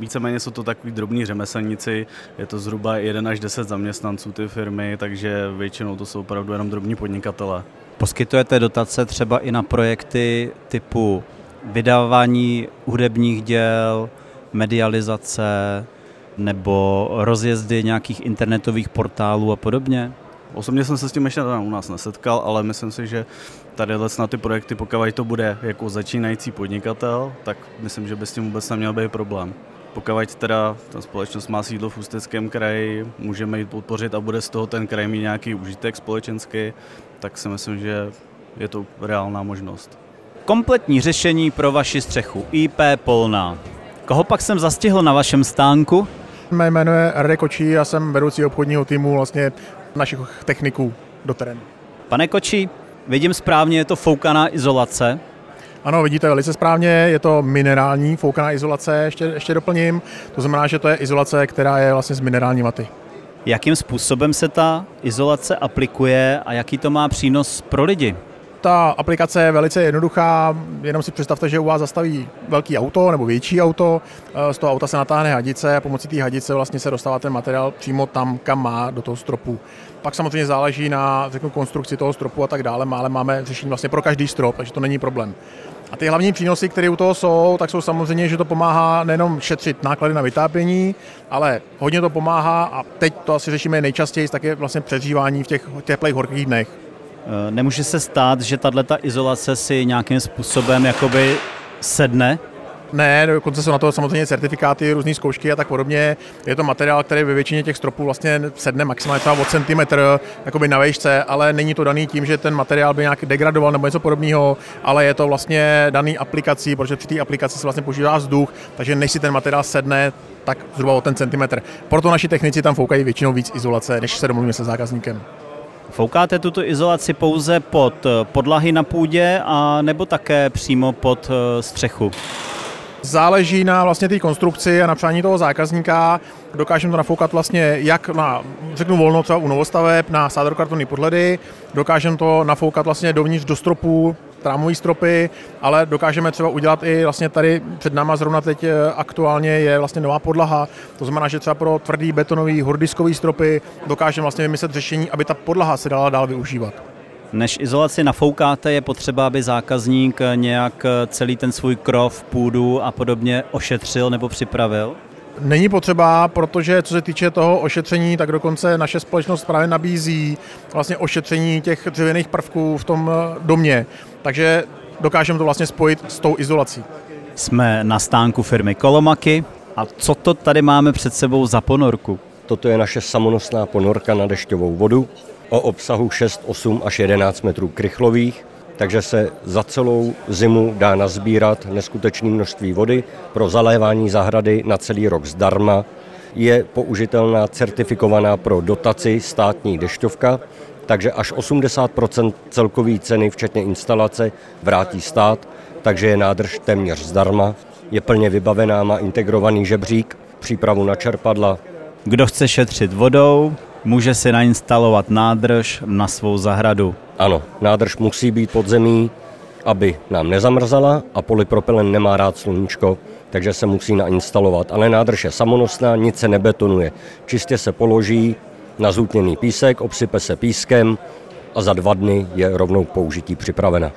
Víceméně 0.00 0.40
jsou 0.40 0.50
to 0.50 0.62
takový 0.62 0.92
drobní 0.92 1.24
řemeslníci, 1.26 2.06
je 2.38 2.46
to 2.46 2.58
zhruba 2.58 2.96
1 2.96 3.30
až 3.30 3.40
10 3.40 3.68
zaměstnanců 3.68 4.32
ty 4.32 4.48
firmy, 4.48 4.96
takže 4.96 5.50
většinou 5.56 5.96
to 5.96 6.06
jsou 6.06 6.20
opravdu 6.20 6.52
jenom 6.52 6.70
drobní 6.70 6.96
podnikatele. 6.96 7.62
Poskytujete 7.98 8.58
dotace 8.58 9.04
třeba 9.04 9.38
i 9.38 9.52
na 9.52 9.62
projekty 9.62 10.50
typu 10.68 11.22
vydávání 11.64 12.68
hudebních 12.86 13.42
děl, 13.42 14.10
medializace, 14.52 15.42
nebo 16.40 17.08
rozjezdy 17.12 17.84
nějakých 17.84 18.26
internetových 18.26 18.88
portálů 18.88 19.52
a 19.52 19.56
podobně? 19.56 20.12
Osobně 20.54 20.84
jsem 20.84 20.96
se 20.96 21.08
s 21.08 21.12
tím 21.12 21.24
ještě 21.24 21.42
u 21.42 21.70
nás 21.70 21.88
nesetkal, 21.88 22.42
ale 22.44 22.62
myslím 22.62 22.90
si, 22.90 23.06
že 23.06 23.26
tady 23.74 23.94
na 24.18 24.26
ty 24.26 24.36
projekty, 24.36 24.74
pokud 24.74 25.14
to 25.14 25.24
bude 25.24 25.58
jako 25.62 25.88
začínající 25.88 26.50
podnikatel, 26.50 27.32
tak 27.44 27.56
myslím, 27.80 28.08
že 28.08 28.16
by 28.16 28.26
s 28.26 28.32
tím 28.32 28.44
vůbec 28.44 28.70
neměl 28.70 28.92
být 28.92 29.12
problém. 29.12 29.54
Pokud 29.94 30.34
teda 30.34 30.76
ta 30.88 31.00
společnost 31.00 31.48
má 31.48 31.62
sídlo 31.62 31.90
v 31.90 31.98
Ústeckém 31.98 32.50
kraji, 32.50 33.06
můžeme 33.18 33.58
jít 33.58 33.70
podpořit 33.70 34.14
a 34.14 34.20
bude 34.20 34.40
z 34.40 34.50
toho 34.50 34.66
ten 34.66 34.86
kraj 34.86 35.08
mít 35.08 35.20
nějaký 35.20 35.54
užitek 35.54 35.96
společenský, 35.96 36.72
tak 37.20 37.38
si 37.38 37.48
myslím, 37.48 37.78
že 37.78 38.12
je 38.56 38.68
to 38.68 38.86
reálná 39.00 39.42
možnost. 39.42 39.98
Kompletní 40.44 41.00
řešení 41.00 41.50
pro 41.50 41.72
vaši 41.72 42.00
střechu 42.00 42.46
IP 42.52 42.80
Polná. 42.96 43.58
Koho 44.04 44.24
pak 44.24 44.40
jsem 44.40 44.58
zastihl 44.58 45.02
na 45.02 45.12
vašem 45.12 45.44
stánku? 45.44 46.08
Mé 46.50 46.70
jméno 46.70 46.92
je 46.92 47.12
Radek 47.14 47.40
Kočí 47.40 47.78
a 47.78 47.84
jsem 47.84 48.12
vedoucí 48.12 48.44
obchodního 48.44 48.84
týmu 48.84 49.14
vlastně 49.14 49.52
našich 49.96 50.18
techniků 50.44 50.94
do 51.24 51.34
terénu. 51.34 51.60
Pane 52.08 52.28
Kočí, 52.28 52.68
vidím 53.08 53.34
správně, 53.34 53.78
je 53.78 53.84
to 53.84 53.96
foukaná 53.96 54.54
izolace. 54.54 55.20
Ano, 55.84 56.02
vidíte 56.02 56.28
velice 56.28 56.52
správně, 56.52 56.88
je 56.88 57.18
to 57.18 57.42
minerální 57.42 58.16
foukaná 58.16 58.52
izolace, 58.52 59.02
ještě, 59.04 59.24
ještě 59.24 59.54
doplním. 59.54 60.02
To 60.34 60.40
znamená, 60.40 60.66
že 60.66 60.78
to 60.78 60.88
je 60.88 60.96
izolace, 60.96 61.46
která 61.46 61.78
je 61.78 61.92
vlastně 61.92 62.16
z 62.16 62.20
minerální 62.20 62.62
vaty. 62.62 62.88
Jakým 63.46 63.76
způsobem 63.76 64.32
se 64.32 64.48
ta 64.48 64.84
izolace 65.02 65.56
aplikuje 65.56 66.40
a 66.46 66.52
jaký 66.52 66.78
to 66.78 66.90
má 66.90 67.08
přínos 67.08 67.60
pro 67.60 67.84
lidi? 67.84 68.16
Ta 68.60 68.90
aplikace 68.90 69.42
je 69.42 69.52
velice 69.52 69.82
jednoduchá, 69.82 70.56
jenom 70.82 71.02
si 71.02 71.12
představte, 71.12 71.48
že 71.48 71.58
u 71.58 71.64
vás 71.64 71.78
zastaví 71.78 72.28
velký 72.48 72.78
auto 72.78 73.10
nebo 73.10 73.26
větší 73.26 73.62
auto, 73.62 74.02
eh, 74.34 74.54
z 74.54 74.58
toho 74.58 74.72
auta 74.72 74.86
se 74.86 74.96
natáhne 74.96 75.34
hadice 75.34 75.76
a 75.76 75.80
pomocí 75.80 76.08
té 76.08 76.22
hadice 76.22 76.54
vlastně 76.54 76.80
se 76.80 76.90
dostává 76.90 77.18
ten 77.18 77.32
materiál 77.32 77.70
přímo 77.78 78.06
tam, 78.06 78.38
kam 78.38 78.62
má, 78.62 78.90
do 78.90 79.02
toho 79.02 79.16
stropu. 79.16 79.58
Pak 80.02 80.14
samozřejmě 80.14 80.46
záleží 80.46 80.88
na 80.88 81.28
řeknu, 81.30 81.50
konstrukci 81.50 81.96
toho 81.96 82.12
stropu 82.12 82.44
a 82.44 82.46
tak 82.46 82.62
dále, 82.62 82.86
ale 82.90 83.08
máme 83.08 83.44
řešení 83.44 83.68
vlastně 83.68 83.88
pro 83.88 84.02
každý 84.02 84.28
strop, 84.28 84.56
takže 84.56 84.72
to 84.72 84.80
není 84.80 84.98
problém. 84.98 85.34
A 85.92 85.96
ty 85.96 86.08
hlavní 86.08 86.32
přínosy, 86.32 86.68
které 86.68 86.88
u 86.88 86.96
toho 86.96 87.14
jsou, 87.14 87.56
tak 87.58 87.70
jsou 87.70 87.80
samozřejmě, 87.80 88.28
že 88.28 88.36
to 88.36 88.44
pomáhá 88.44 89.04
nejenom 89.04 89.40
šetřit 89.40 89.82
náklady 89.82 90.14
na 90.14 90.22
vytápění, 90.22 90.94
ale 91.30 91.60
hodně 91.78 92.00
to 92.00 92.10
pomáhá 92.10 92.64
a 92.64 92.82
teď 92.82 93.14
to 93.24 93.34
asi 93.34 93.50
řešíme 93.50 93.80
nejčastěji, 93.80 94.28
tak 94.28 94.44
je 94.44 94.54
vlastně 94.54 94.80
přežívání 94.80 95.44
v 95.44 95.46
těch 95.46 95.68
teplých 95.84 96.14
horkých 96.14 96.46
dnech. 96.46 96.89
E, 97.26 97.50
nemůže 97.50 97.84
se 97.84 98.00
stát, 98.00 98.40
že 98.40 98.58
tato 98.58 98.96
izolace 99.02 99.56
si 99.56 99.86
nějakým 99.86 100.20
způsobem 100.20 100.84
jakoby 100.84 101.36
sedne 101.80 102.38
ne, 102.92 103.26
dokonce 103.26 103.62
jsou 103.62 103.70
na 103.70 103.78
to 103.78 103.92
samozřejmě 103.92 104.26
certifikáty, 104.26 104.92
různé 104.92 105.14
zkoušky 105.14 105.52
a 105.52 105.56
tak 105.56 105.68
podobně. 105.68 106.16
Je 106.46 106.56
to 106.56 106.62
materiál, 106.62 107.02
který 107.02 107.24
ve 107.24 107.34
většině 107.34 107.62
těch 107.62 107.76
stropů 107.76 108.04
vlastně 108.04 108.42
sedne 108.54 108.84
maximálně 108.84 109.20
třeba 109.20 109.40
o 109.40 109.44
centimetr 109.44 110.20
jakoby 110.46 110.68
na 110.68 110.78
vejšce, 110.78 111.24
ale 111.24 111.52
není 111.52 111.74
to 111.74 111.84
daný 111.84 112.06
tím, 112.06 112.26
že 112.26 112.38
ten 112.38 112.54
materiál 112.54 112.94
by 112.94 113.02
nějak 113.02 113.24
degradoval 113.24 113.72
nebo 113.72 113.86
něco 113.86 114.00
podobného, 114.00 114.56
ale 114.84 115.04
je 115.04 115.14
to 115.14 115.28
vlastně 115.28 115.86
daný 115.90 116.18
aplikací, 116.18 116.76
protože 116.76 116.96
při 116.96 117.08
té 117.08 117.20
aplikaci 117.20 117.58
se 117.58 117.66
vlastně 117.66 117.82
používá 117.82 118.18
vzduch, 118.18 118.54
takže 118.76 118.94
než 118.94 119.12
si 119.12 119.20
ten 119.20 119.32
materiál 119.32 119.62
sedne, 119.62 120.12
tak 120.44 120.58
zhruba 120.74 120.92
o 120.92 121.00
ten 121.00 121.14
centimetr. 121.14 121.62
Proto 121.88 122.10
naši 122.10 122.28
technici 122.28 122.62
tam 122.62 122.74
foukají 122.74 123.04
většinou 123.04 123.32
víc 123.32 123.52
izolace, 123.54 124.00
než 124.00 124.16
se 124.16 124.28
domluvíme 124.28 124.52
se 124.52 124.64
zákazníkem. 124.64 125.22
Foukáte 125.90 126.38
tuto 126.38 126.64
izolaci 126.64 127.12
pouze 127.14 127.60
pod 127.60 128.06
podlahy 128.24 128.72
na 128.72 128.82
půdě 128.82 129.40
a 129.44 129.82
nebo 129.82 130.06
také 130.06 130.50
přímo 130.50 130.92
pod 130.92 131.30
eh, 131.30 131.62
střechu? 131.62 132.10
Záleží 133.02 133.64
na 133.64 133.84
vlastně 133.84 134.08
té 134.08 134.18
konstrukci 134.18 134.82
a 134.82 134.86
na 134.86 134.94
přání 134.94 135.22
toho 135.22 135.38
zákazníka. 135.38 136.20
Dokážeme 136.54 136.90
to 136.90 136.96
nafoukat 136.96 137.32
vlastně 137.32 137.76
jak 137.80 138.08
na, 138.08 138.42
řeknu 138.74 138.96
volno 138.96 139.22
třeba 139.22 139.38
u 139.38 139.48
novostaveb, 139.48 140.10
na 140.10 140.28
sádrokartonní 140.28 140.86
podhledy, 140.86 141.38
dokážeme 141.74 142.16
to 142.16 142.44
nafoukat 142.44 142.84
vlastně 142.84 143.12
dovnitř 143.12 143.44
do 143.44 143.56
stropů, 143.56 144.16
trámové 144.42 144.74
stropy, 144.74 145.30
ale 145.62 145.86
dokážeme 145.86 146.32
třeba 146.32 146.48
udělat 146.48 146.82
i 146.82 147.04
vlastně 147.04 147.28
tady 147.28 147.62
před 147.78 147.94
náma 147.94 148.16
zrovna 148.16 148.40
teď 148.40 148.64
eh, 148.64 148.72
aktuálně 148.96 149.50
je 149.50 149.78
vlastně 149.78 150.00
nová 150.00 150.18
podlaha. 150.18 150.68
To 150.98 151.04
znamená, 151.04 151.28
že 151.28 151.40
třeba 151.40 151.54
pro 151.54 151.78
tvrdý 151.78 152.12
betonový 152.12 152.62
hordiskový 152.62 153.14
stropy 153.14 153.62
dokážeme 153.86 154.22
vlastně 154.22 154.44
vymyslet 154.44 154.72
řešení, 154.72 155.10
aby 155.10 155.24
ta 155.24 155.34
podlaha 155.34 155.76
se 155.76 155.88
dala 155.88 156.10
dál 156.10 156.26
využívat. 156.26 156.74
Než 157.32 157.58
izolaci 157.60 158.04
nafoukáte, 158.04 158.72
je 158.72 158.80
potřeba, 158.80 159.26
aby 159.26 159.42
zákazník 159.42 160.20
nějak 160.34 160.86
celý 161.06 161.36
ten 161.36 161.52
svůj 161.52 161.76
krov, 161.76 162.22
půdu 162.22 162.82
a 162.82 162.92
podobně 162.92 163.44
ošetřil 163.50 164.10
nebo 164.10 164.28
připravil? 164.28 164.96
Není 165.40 165.68
potřeba, 165.68 166.28
protože 166.28 166.82
co 166.82 166.94
se 166.94 167.02
týče 167.02 167.30
toho 167.30 167.58
ošetření, 167.58 168.16
tak 168.16 168.32
dokonce 168.32 168.78
naše 168.78 169.00
společnost 169.00 169.44
právě 169.44 169.66
nabízí 169.66 170.38
vlastně 170.72 170.96
ošetření 170.96 171.60
těch 171.60 171.88
dřevěných 171.90 172.28
prvků 172.28 172.78
v 172.78 172.84
tom 172.84 173.10
domě. 173.42 173.86
Takže 174.22 174.64
dokážeme 175.00 175.38
to 175.38 175.44
vlastně 175.44 175.66
spojit 175.66 176.04
s 176.08 176.20
tou 176.20 176.36
izolací. 176.38 176.84
Jsme 177.34 177.84
na 177.84 177.98
stánku 177.98 178.42
firmy 178.42 178.74
Kolomaky 178.74 179.44
a 179.76 179.86
co 179.86 180.14
to 180.14 180.34
tady 180.34 180.62
máme 180.62 180.92
před 180.92 181.14
sebou 181.14 181.46
za 181.46 181.60
ponorku? 181.60 182.18
Toto 182.46 182.68
je 182.68 182.78
naše 182.78 183.00
samonosná 183.00 183.66
ponorka 183.66 184.14
na 184.14 184.26
dešťovou 184.26 184.74
vodu 184.74 185.08
o 185.48 185.60
obsahu 185.60 186.10
6, 186.10 186.40
8 186.46 186.82
až 186.84 186.98
11 186.98 187.42
metrů 187.42 187.68
krychlových, 187.68 188.46
takže 188.80 189.02
se 189.02 189.30
za 189.44 189.62
celou 189.62 190.14
zimu 190.28 190.74
dá 190.78 190.94
nazbírat 190.94 191.66
neskutečné 191.70 192.28
množství 192.28 192.72
vody 192.72 193.04
pro 193.32 193.48
zalévání 193.50 194.10
zahrady 194.10 194.62
na 194.66 194.78
celý 194.78 195.08
rok 195.08 195.26
zdarma. 195.26 195.84
Je 196.34 196.64
použitelná, 196.64 197.46
certifikovaná 197.48 198.36
pro 198.36 198.60
dotaci 198.60 199.20
státní 199.20 199.78
dešťovka, 199.78 200.40
takže 200.86 201.12
až 201.12 201.32
80% 201.32 202.32
celkové 202.50 202.98
ceny, 202.98 203.30
včetně 203.30 203.62
instalace, 203.62 204.32
vrátí 204.62 205.00
stát, 205.00 205.48
takže 205.82 206.06
je 206.06 206.16
nádrž 206.16 206.60
téměř 206.64 207.04
zdarma. 207.04 207.54
Je 207.90 208.00
plně 208.00 208.30
vybavená, 208.30 208.84
má 208.84 208.98
integrovaný 208.98 209.66
žebřík, 209.66 210.16
přípravu 210.38 210.84
na 210.84 210.94
čerpadla. 210.94 211.58
Kdo 212.04 212.26
chce 212.26 212.48
šetřit 212.48 212.92
vodou, 212.92 213.54
může 213.84 214.14
si 214.14 214.32
nainstalovat 214.32 215.10
nádrž 215.10 215.82
na 215.86 216.08
svou 216.08 216.38
zahradu. 216.38 216.94
Ano, 217.18 217.42
nádrž 217.60 217.96
musí 217.96 218.30
být 218.30 218.50
pod 218.50 218.66
zemí, 218.66 219.10
aby 219.64 219.98
nám 220.10 220.30
nezamrzala 220.30 221.02
a 221.14 221.22
polypropylen 221.22 221.92
nemá 221.92 222.16
rád 222.16 222.36
sluníčko, 222.36 222.98
takže 223.30 223.52
se 223.52 223.66
musí 223.66 223.96
nainstalovat. 223.96 224.72
Ale 224.72 224.88
nádrž 224.88 225.24
je 225.24 225.30
samonosná, 225.30 225.96
nic 225.96 226.18
se 226.18 226.28
nebetonuje. 226.28 226.92
Čistě 227.26 227.58
se 227.58 227.72
položí 227.72 228.36
na 228.78 228.92
zútněný 228.92 229.36
písek, 229.36 229.80
obsype 229.80 230.20
se 230.20 230.36
pískem 230.36 230.98
a 231.54 231.62
za 231.62 231.72
dva 231.72 231.94
dny 231.94 232.26
je 232.34 232.50
rovnou 232.56 232.84
k 232.84 232.90
použití 232.90 233.36
připravena. 233.36 233.90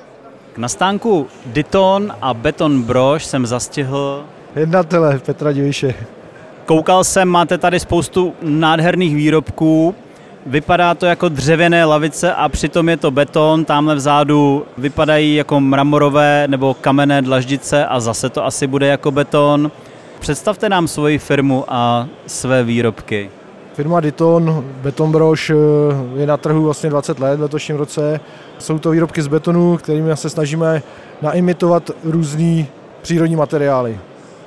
Na 0.56 0.68
stánku 0.68 1.26
Diton 1.46 2.12
a 2.20 2.34
Beton 2.34 2.82
Brož 2.82 3.24
jsem 3.24 3.46
zastihl 3.46 4.24
jednatele 4.56 5.18
Petra 5.18 5.52
Diviše. 5.52 5.94
Koukal 6.66 7.04
jsem, 7.04 7.28
máte 7.28 7.58
tady 7.58 7.80
spoustu 7.80 8.34
nádherných 8.42 9.14
výrobků. 9.14 9.94
Vypadá 10.46 10.94
to 10.94 11.06
jako 11.06 11.28
dřevěné 11.28 11.84
lavice 11.84 12.34
a 12.34 12.48
přitom 12.48 12.88
je 12.88 12.96
to 12.96 13.10
beton. 13.10 13.64
Tamhle 13.64 13.94
vzadu 13.94 14.64
vypadají 14.78 15.34
jako 15.34 15.60
mramorové 15.60 16.48
nebo 16.48 16.74
kamenné 16.74 17.22
dlaždice 17.22 17.86
a 17.86 18.00
zase 18.00 18.28
to 18.28 18.44
asi 18.44 18.66
bude 18.66 18.86
jako 18.86 19.10
beton. 19.10 19.70
Představte 20.20 20.68
nám 20.68 20.88
svoji 20.88 21.18
firmu 21.18 21.64
a 21.68 22.06
své 22.26 22.64
výrobky. 22.64 23.30
Firma 23.74 24.00
Diton, 24.00 24.64
Betonbrož 24.82 25.50
eh, 25.50 25.54
je 26.16 26.26
na 26.26 26.36
trhu 26.36 26.64
vlastně 26.64 26.90
20 26.90 27.18
let 27.18 27.36
v 27.36 27.42
letošním 27.42 27.76
roce. 27.76 28.20
Jsou 28.58 28.78
to 28.78 28.90
výrobky 28.90 29.22
z 29.22 29.26
betonu, 29.26 29.76
kterými 29.76 30.16
se 30.16 30.30
snažíme 30.30 30.82
naimitovat 31.22 31.90
různé 32.04 32.66
přírodní 33.02 33.36
materiály. 33.36 33.98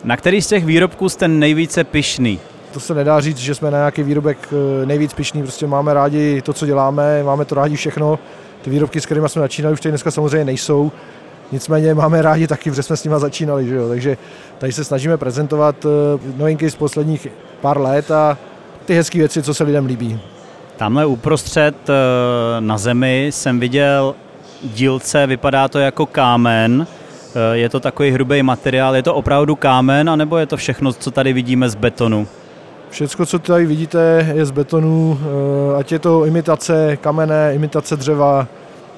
Na 0.08 0.18
který 0.18 0.42
z 0.42 0.48
těch 0.48 0.66
výrobků 0.66 1.10
jste 1.10 1.28
nejvíce 1.28 1.84
pyšný? 1.84 2.40
To 2.74 2.80
se 2.80 2.94
nedá 2.94 3.20
říct, 3.20 3.38
že 3.38 3.56
jsme 3.56 3.72
na 3.72 3.78
nějaký 3.78 4.04
výrobek 4.04 4.38
eh, 4.52 4.86
nejvíc 4.86 5.14
pyšný, 5.14 5.42
prostě 5.42 5.68
máme 5.68 5.94
rádi 5.94 6.42
to, 6.42 6.54
co 6.54 6.66
děláme, 6.66 7.24
máme 7.24 7.46
to 7.46 7.56
rádi 7.56 7.76
všechno. 7.76 8.20
Ty 8.62 8.70
výrobky, 8.70 9.02
s 9.02 9.06
kterými 9.06 9.30
jsme 9.30 9.42
začínali, 9.42 9.74
už 9.74 9.82
tady 9.82 9.92
dneska 9.92 10.12
samozřejmě 10.12 10.46
nejsou, 10.46 10.92
nicméně 11.52 11.94
máme 11.94 12.22
rádi 12.22 12.48
taky, 12.48 12.70
protože 12.70 12.84
jsme 12.84 12.98
s 12.98 13.04
nimi 13.04 13.16
začínali, 13.20 13.68
že 13.68 13.76
jo? 13.76 13.90
takže 13.90 14.18
tady 14.58 14.74
se 14.74 14.84
snažíme 14.84 15.18
prezentovat 15.18 15.76
eh, 15.86 16.20
novinky 16.38 16.70
z 16.70 16.76
posledních 16.76 17.28
pár 17.62 17.82
let 17.82 18.12
a 18.12 18.38
ty 18.86 18.94
hezké 18.94 19.18
věci, 19.18 19.44
co 19.44 19.54
se 19.54 19.64
lidem 19.64 19.86
líbí. 19.86 20.20
Tamhle 20.78 21.06
uprostřed 21.06 21.76
eh, 21.90 21.94
na 22.60 22.78
zemi 22.78 23.28
jsem 23.32 23.60
viděl 23.60 24.16
dílce, 24.64 25.28
vypadá 25.28 25.68
to 25.68 25.80
jako 25.80 26.06
kámen, 26.06 26.88
je 27.54 27.70
to 27.70 27.80
takový 27.80 28.12
hrubý 28.12 28.44
materiál, 28.44 28.96
je 28.96 29.04
to 29.04 29.16
opravdu 29.16 29.56
kámen, 29.56 30.10
anebo 30.10 30.38
je 30.38 30.46
to 30.46 30.58
všechno, 30.58 30.94
co 30.94 31.12
tady 31.12 31.34
vidíme 31.34 31.70
z 31.70 31.76
betonu? 31.76 32.28
Všechno, 32.90 33.26
co 33.26 33.40
tady 33.40 33.66
vidíte, 33.66 34.32
je 34.34 34.46
z 34.46 34.52
betonu, 34.52 35.20
eh, 35.22 35.78
ať 35.78 35.92
je 35.92 36.00
to 36.00 36.26
imitace 36.26 36.98
kamene, 36.98 37.52
imitace 37.54 37.96
dřeva, 37.96 38.48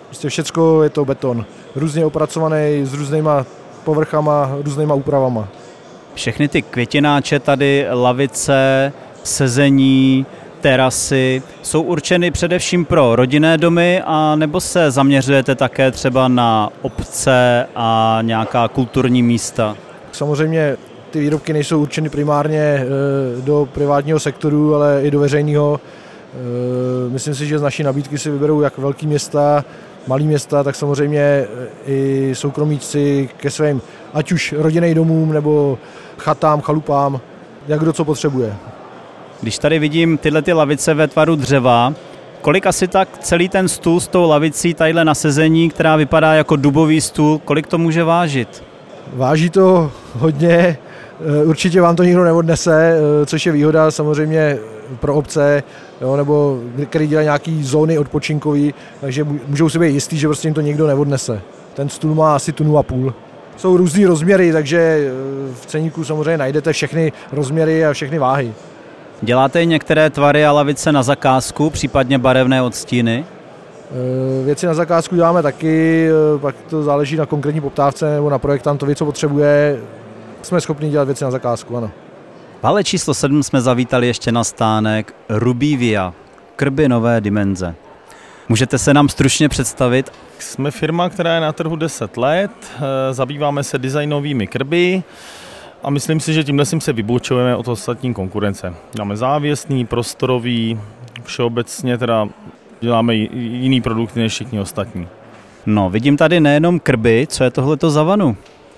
prostě 0.06 0.30
všechno 0.30 0.84
je 0.84 0.90
to 0.90 1.06
beton. 1.06 1.46
Různě 1.76 2.06
opracovaný 2.06 2.86
s 2.86 2.94
různýma 2.94 3.46
povrchama, 3.84 4.52
různýma 4.64 4.94
úpravama. 4.94 5.48
Všechny 6.14 6.48
ty 6.48 6.62
květináče 6.62 7.40
tady, 7.40 7.86
lavice, 7.92 8.94
sezení, 9.24 10.26
terasy 10.62 11.44
jsou 11.62 11.82
určeny 11.82 12.32
především 12.32 12.86
pro 12.86 13.16
rodinné 13.16 13.58
domy 13.58 14.02
a 14.06 14.36
nebo 14.36 14.62
se 14.62 14.92
zaměřujete 14.92 15.56
také 15.56 15.92
třeba 15.92 16.28
na 16.28 16.70
obce 16.82 17.68
a 17.76 18.20
nějaká 18.22 18.68
kulturní 18.68 19.24
místa? 19.24 19.76
Samozřejmě 20.12 20.78
ty 21.12 21.20
výrobky 21.20 21.54
nejsou 21.54 21.82
určeny 21.82 22.10
primárně 22.10 22.60
e, 22.60 22.86
do 23.42 23.70
privátního 23.74 24.20
sektoru, 24.20 24.76
ale 24.76 25.02
i 25.04 25.12
do 25.12 25.20
veřejného. 25.20 25.80
E, 25.80 27.10
myslím 27.10 27.36
si, 27.36 27.46
že 27.46 27.60
z 27.60 27.62
naší 27.62 27.84
nabídky 27.84 28.18
si 28.18 28.32
vyberou 28.32 28.62
jak 28.62 28.78
velké 28.78 29.08
města, 29.08 29.66
malé 30.08 30.24
města, 30.24 30.64
tak 30.64 30.76
samozřejmě 30.76 31.22
e, 31.22 31.48
i 31.86 32.32
soukromíci 32.34 33.30
ke 33.38 33.50
svým, 33.50 33.82
ať 34.14 34.32
už 34.32 34.54
rodinným 34.58 34.96
domům 34.96 35.34
nebo 35.34 35.78
chatám, 36.18 36.62
chalupám, 36.62 37.20
jak 37.68 37.80
kdo 37.80 37.94
co 37.94 38.06
potřebuje. 38.06 38.56
Když 39.42 39.60
tady 39.60 39.80
vidím 39.80 40.18
tyhle 40.18 40.42
ty 40.42 40.54
lavice 40.54 40.94
ve 40.94 41.08
tvaru 41.08 41.36
dřeva, 41.36 41.94
kolik 42.42 42.66
asi 42.66 42.88
tak 42.88 43.10
celý 43.18 43.50
ten 43.50 43.68
stůl 43.68 44.00
s 44.00 44.08
tou 44.08 44.30
lavicí 44.30 44.74
tadyhle 44.74 45.06
na 45.06 45.16
sezení, 45.16 45.70
která 45.70 45.96
vypadá 45.96 46.34
jako 46.34 46.56
dubový 46.56 47.02
stůl, 47.02 47.42
kolik 47.46 47.68
to 47.68 47.78
může 47.78 48.04
vážit? 48.04 48.64
Váží 49.14 49.50
to 49.50 49.92
hodně, 50.14 50.78
eh, 51.42 51.46
určitě 51.46 51.82
vám 51.82 51.96
to 51.96 52.04
nikdo 52.04 52.24
neodnese, 52.24 52.94
eh, 52.94 53.26
což 53.26 53.46
je 53.46 53.52
výhoda 53.52 53.92
samozřejmě 53.92 54.58
pro 55.00 55.16
obce, 55.16 55.64
jo, 56.02 56.16
nebo 56.16 56.60
který 56.90 57.08
dělají 57.08 57.26
nějaký 57.26 57.64
zóny 57.64 57.98
odpočinkový, 57.98 58.74
takže 59.02 59.24
můžou 59.48 59.70
si 59.70 59.80
být 59.80 59.94
jistý, 59.94 60.18
že 60.18 60.28
prostě 60.28 60.48
jim 60.48 60.54
to 60.54 60.62
nikdo 60.62 60.88
neodnese. 60.88 61.42
Ten 61.74 61.90
stůl 61.90 62.16
má 62.16 62.36
asi 62.36 62.52
tunu 62.52 62.78
a 62.78 62.84
půl. 62.84 63.14
Jsou 63.58 63.78
různý 63.78 64.06
rozměry, 64.06 64.52
takže 64.52 64.78
eh, 64.78 65.12
v 65.62 65.66
ceníku 65.66 66.04
samozřejmě 66.04 66.38
najdete 66.38 66.74
všechny 66.74 67.14
rozměry 67.32 67.86
a 67.86 67.94
všechny 67.94 68.20
váhy. 68.20 68.54
Děláte 69.22 69.66
některé 69.66 70.10
tvary 70.10 70.46
a 70.46 70.52
lavice 70.52 70.92
na 70.92 71.04
zakázku, 71.04 71.70
případně 71.70 72.18
barevné 72.18 72.62
odstíny? 72.62 73.26
Věci 74.46 74.66
na 74.66 74.74
zakázku 74.74 75.16
děláme 75.16 75.44
taky, 75.44 76.08
pak 76.42 76.56
to 76.70 76.84
záleží 76.84 77.16
na 77.16 77.26
konkrétní 77.26 77.62
poptávce 77.62 78.16
nebo 78.16 78.30
na 78.30 78.40
projektantovi, 78.40 78.96
co 78.96 79.06
potřebuje. 79.06 79.80
Jsme 80.42 80.62
schopni 80.62 80.90
dělat 80.90 81.04
věci 81.04 81.24
na 81.24 81.32
zakázku, 81.32 81.78
ano. 81.78 81.92
V 82.64 82.84
číslo 82.84 83.14
7 83.14 83.44
jsme 83.44 83.62
zavítali 83.62 84.08
ještě 84.08 84.32
na 84.32 84.44
stánek 84.44 85.16
Rubivia, 85.30 86.14
krby 86.56 86.90
nové 86.90 87.22
dimenze. 87.22 87.76
Můžete 88.50 88.78
se 88.78 88.94
nám 88.94 89.10
stručně 89.10 89.50
představit? 89.50 90.12
Jsme 90.40 90.72
firma, 90.72 91.10
která 91.10 91.36
je 91.36 91.42
na 91.42 91.54
trhu 91.54 91.76
10 91.76 92.18
let, 92.18 92.52
eh, 92.76 93.14
zabýváme 93.14 93.64
se 93.64 93.78
designovými 93.78 94.48
krby 94.48 95.04
a 95.84 95.90
myslím 95.90 96.20
si, 96.20 96.34
že 96.34 96.44
tímhle 96.44 96.66
se 96.66 96.94
vybočujeme 96.94 97.56
od 97.56 97.68
ostatní 97.68 98.14
konkurence. 98.14 98.74
Máme 99.00 99.18
závěsný, 99.18 99.86
prostorový, 99.86 100.80
všeobecně 101.24 101.98
teda 101.98 102.30
děláme 102.82 103.16
jiný 103.16 103.82
produkty 103.82 104.20
než 104.20 104.34
všichni 104.34 104.60
ostatní. 104.60 105.08
No, 105.66 105.90
vidím 105.90 106.18
tady 106.18 106.40
nejenom 106.40 106.80
krby, 106.80 107.28
co 107.30 107.44
je 107.44 107.52
tohleto 107.52 107.92
za 107.92 108.04
vanu? 108.04 108.38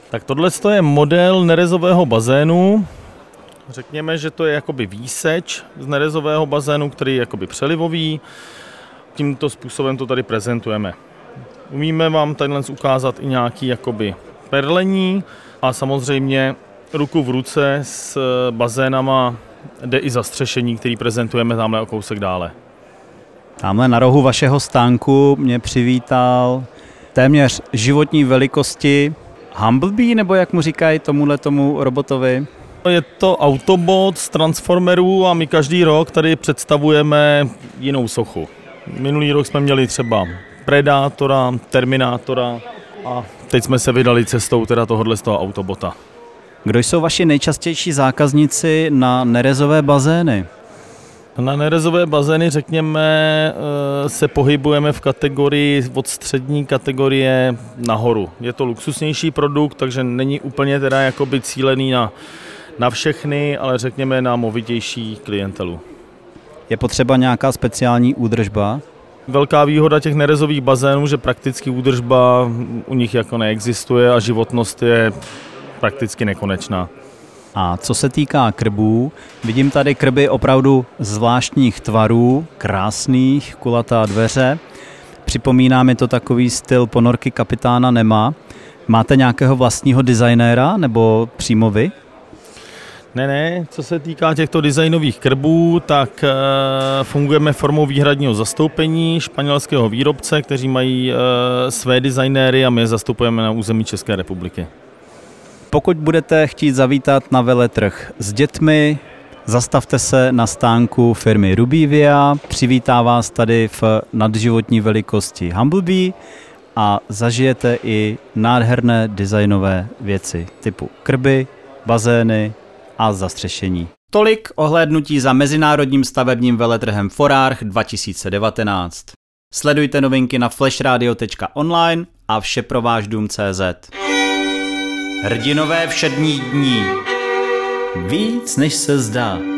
Tak 0.09 0.23
tohle 0.23 0.49
je 0.71 0.81
model 0.81 1.45
nerezového 1.45 2.05
bazénu. 2.05 2.87
Řekněme, 3.69 4.17
že 4.17 4.31
to 4.31 4.45
je 4.45 4.53
jakoby 4.53 4.85
výseč 4.85 5.63
z 5.79 5.87
nerezového 5.87 6.45
bazénu, 6.45 6.89
který 6.89 7.15
je 7.15 7.19
jakoby 7.19 7.47
přelivový. 7.47 8.21
Tímto 9.13 9.49
způsobem 9.49 9.97
to 9.97 10.05
tady 10.05 10.23
prezentujeme. 10.23 10.93
Umíme 11.71 12.09
vám 12.09 12.35
tady 12.35 12.53
ukázat 12.69 13.15
i 13.19 13.25
nějaký 13.25 13.67
jakoby 13.67 14.15
perlení 14.49 15.23
a 15.61 15.73
samozřejmě 15.73 16.55
ruku 16.93 17.23
v 17.23 17.29
ruce 17.29 17.79
s 17.83 18.17
bazénama 18.51 19.35
jde 19.85 19.97
i 19.97 20.09
zastřešení, 20.09 20.77
který 20.77 20.95
prezentujeme 20.95 21.55
tamhle 21.55 21.81
o 21.81 21.85
kousek 21.85 22.19
dále. 22.19 22.51
Tamhle 23.57 23.87
na 23.87 23.99
rohu 23.99 24.21
vašeho 24.21 24.59
stánku 24.59 25.35
mě 25.39 25.59
přivítal 25.59 26.63
téměř 27.13 27.61
životní 27.73 28.23
velikosti 28.23 29.13
Humblebee, 29.55 30.15
nebo 30.15 30.35
jak 30.35 30.53
mu 30.53 30.61
říkají 30.61 30.99
tomuhle 30.99 31.37
tomu 31.37 31.83
robotovi? 31.83 32.45
Je 32.89 33.01
to 33.01 33.37
Autobot 33.37 34.17
z 34.17 34.29
Transformerů 34.29 35.27
a 35.27 35.33
my 35.33 35.47
každý 35.47 35.83
rok 35.83 36.11
tady 36.11 36.35
představujeme 36.35 37.47
jinou 37.79 38.07
sochu. 38.07 38.47
Minulý 38.99 39.31
rok 39.31 39.45
jsme 39.45 39.59
měli 39.59 39.87
třeba 39.87 40.27
Predátora, 40.65 41.53
Terminátora 41.69 42.59
a 43.05 43.23
teď 43.47 43.63
jsme 43.63 43.79
se 43.79 43.91
vydali 43.91 44.25
cestou 44.25 44.65
teda 44.65 44.85
tohohle 44.85 45.17
z 45.17 45.21
toho 45.21 45.39
Autobota. 45.39 45.93
Kdo 46.63 46.79
jsou 46.79 47.01
vaši 47.01 47.25
nejčastější 47.25 47.91
zákazníci 47.91 48.87
na 48.89 49.23
nerezové 49.23 49.81
bazény? 49.81 50.45
Na 51.37 51.55
nerezové 51.55 52.05
bazény, 52.05 52.49
řekněme, 52.49 53.01
eh, 54.05 54.09
se 54.09 54.27
pohybujeme 54.27 54.91
v 54.91 55.01
kategorii 55.01 55.83
od 55.93 56.07
střední 56.07 56.65
kategorie 56.65 57.55
nahoru. 57.77 58.29
Je 58.41 58.53
to 58.53 58.65
luxusnější 58.65 59.31
produkt, 59.31 59.75
takže 59.75 60.03
není 60.03 60.39
úplně 60.39 60.79
teda 60.79 61.01
jakoby 61.01 61.41
cílený 61.41 61.91
na, 61.91 62.11
na 62.79 62.89
všechny, 62.89 63.57
ale 63.57 63.77
řekněme 63.77 64.21
na 64.21 64.35
movitější 64.35 65.15
klientelu. 65.23 65.79
Je 66.69 66.77
potřeba 66.77 67.17
nějaká 67.17 67.51
speciální 67.51 68.15
údržba? 68.15 68.79
Velká 69.27 69.65
výhoda 69.65 69.99
těch 69.99 70.15
nerezových 70.15 70.61
bazénů, 70.61 71.07
že 71.07 71.17
prakticky 71.17 71.69
údržba 71.69 72.51
u 72.85 72.95
nich 72.95 73.13
jako 73.13 73.37
neexistuje 73.37 74.13
a 74.13 74.19
životnost 74.19 74.83
je 74.83 75.13
prakticky 75.81 76.25
nekonečná. 76.25 76.89
A 77.55 77.77
co 77.77 77.93
se 77.93 78.09
týká 78.09 78.51
krbů, 78.51 79.11
vidím 79.43 79.71
tady 79.71 79.95
krby 79.95 80.29
opravdu 80.29 80.85
zvláštních 80.99 81.79
tvarů, 81.79 82.45
krásných, 82.57 83.55
kulatá 83.55 84.05
dveře. 84.05 84.59
Připomíná 85.25 85.83
mi 85.83 85.95
to 85.95 86.07
takový 86.07 86.49
styl 86.49 86.87
ponorky 86.87 87.31
kapitána 87.31 87.91
Nema. 87.91 88.33
Máte 88.87 89.15
nějakého 89.15 89.55
vlastního 89.55 90.01
designéra 90.01 90.77
nebo 90.77 91.29
přímo 91.37 91.71
vy? 91.71 91.91
Ne, 93.15 93.27
ne, 93.27 93.65
co 93.69 93.83
se 93.83 93.99
týká 93.99 94.33
těchto 94.33 94.61
designových 94.61 95.19
krbů, 95.19 95.81
tak 95.85 96.23
e, 96.23 96.29
fungujeme 97.03 97.53
formou 97.53 97.85
výhradního 97.85 98.33
zastoupení 98.33 99.19
španělského 99.19 99.89
výrobce, 99.89 100.41
kteří 100.41 100.67
mají 100.67 101.11
e, 101.11 101.15
své 101.71 101.99
designéry 101.99 102.65
a 102.65 102.69
my 102.69 102.81
je 102.81 102.87
zastupujeme 102.87 103.43
na 103.43 103.51
území 103.51 103.83
České 103.83 104.15
republiky. 104.15 104.67
Pokud 105.71 105.97
budete 105.97 106.47
chtít 106.47 106.71
zavítat 106.71 107.31
na 107.31 107.41
veletrh 107.41 108.13
s 108.19 108.33
dětmi, 108.33 108.99
zastavte 109.45 109.99
se 109.99 110.31
na 110.31 110.47
stánku 110.47 111.13
firmy 111.13 111.55
Rubivia, 111.55 112.35
přivítá 112.47 113.01
vás 113.01 113.29
tady 113.29 113.67
v 113.67 113.83
nadživotní 114.13 114.81
velikosti 114.81 115.51
Humblebee 115.51 116.11
a 116.75 116.99
zažijete 117.09 117.77
i 117.83 118.17
nádherné 118.35 119.07
designové 119.07 119.87
věci 120.01 120.47
typu 120.59 120.89
krby, 121.03 121.47
bazény 121.85 122.53
a 122.97 123.13
zastřešení. 123.13 123.87
Tolik 124.09 124.49
ohlédnutí 124.55 125.19
za 125.19 125.33
Mezinárodním 125.33 126.03
stavebním 126.03 126.57
veletrhem 126.57 127.09
Forarch 127.09 127.63
2019. 127.63 129.05
Sledujte 129.53 130.01
novinky 130.01 130.39
na 130.39 130.49
flashradio.online 130.49 132.05
a 132.27 132.39
vše 132.39 132.61
pro 132.61 132.81
váš 132.81 133.07
dům 133.07 133.27
CZ. 133.27 133.61
Hrdinové 135.23 135.87
všední 135.87 136.39
dní. 136.39 136.83
Víc 138.07 138.57
než 138.57 138.73
se 138.73 138.99
zdá. 138.99 139.50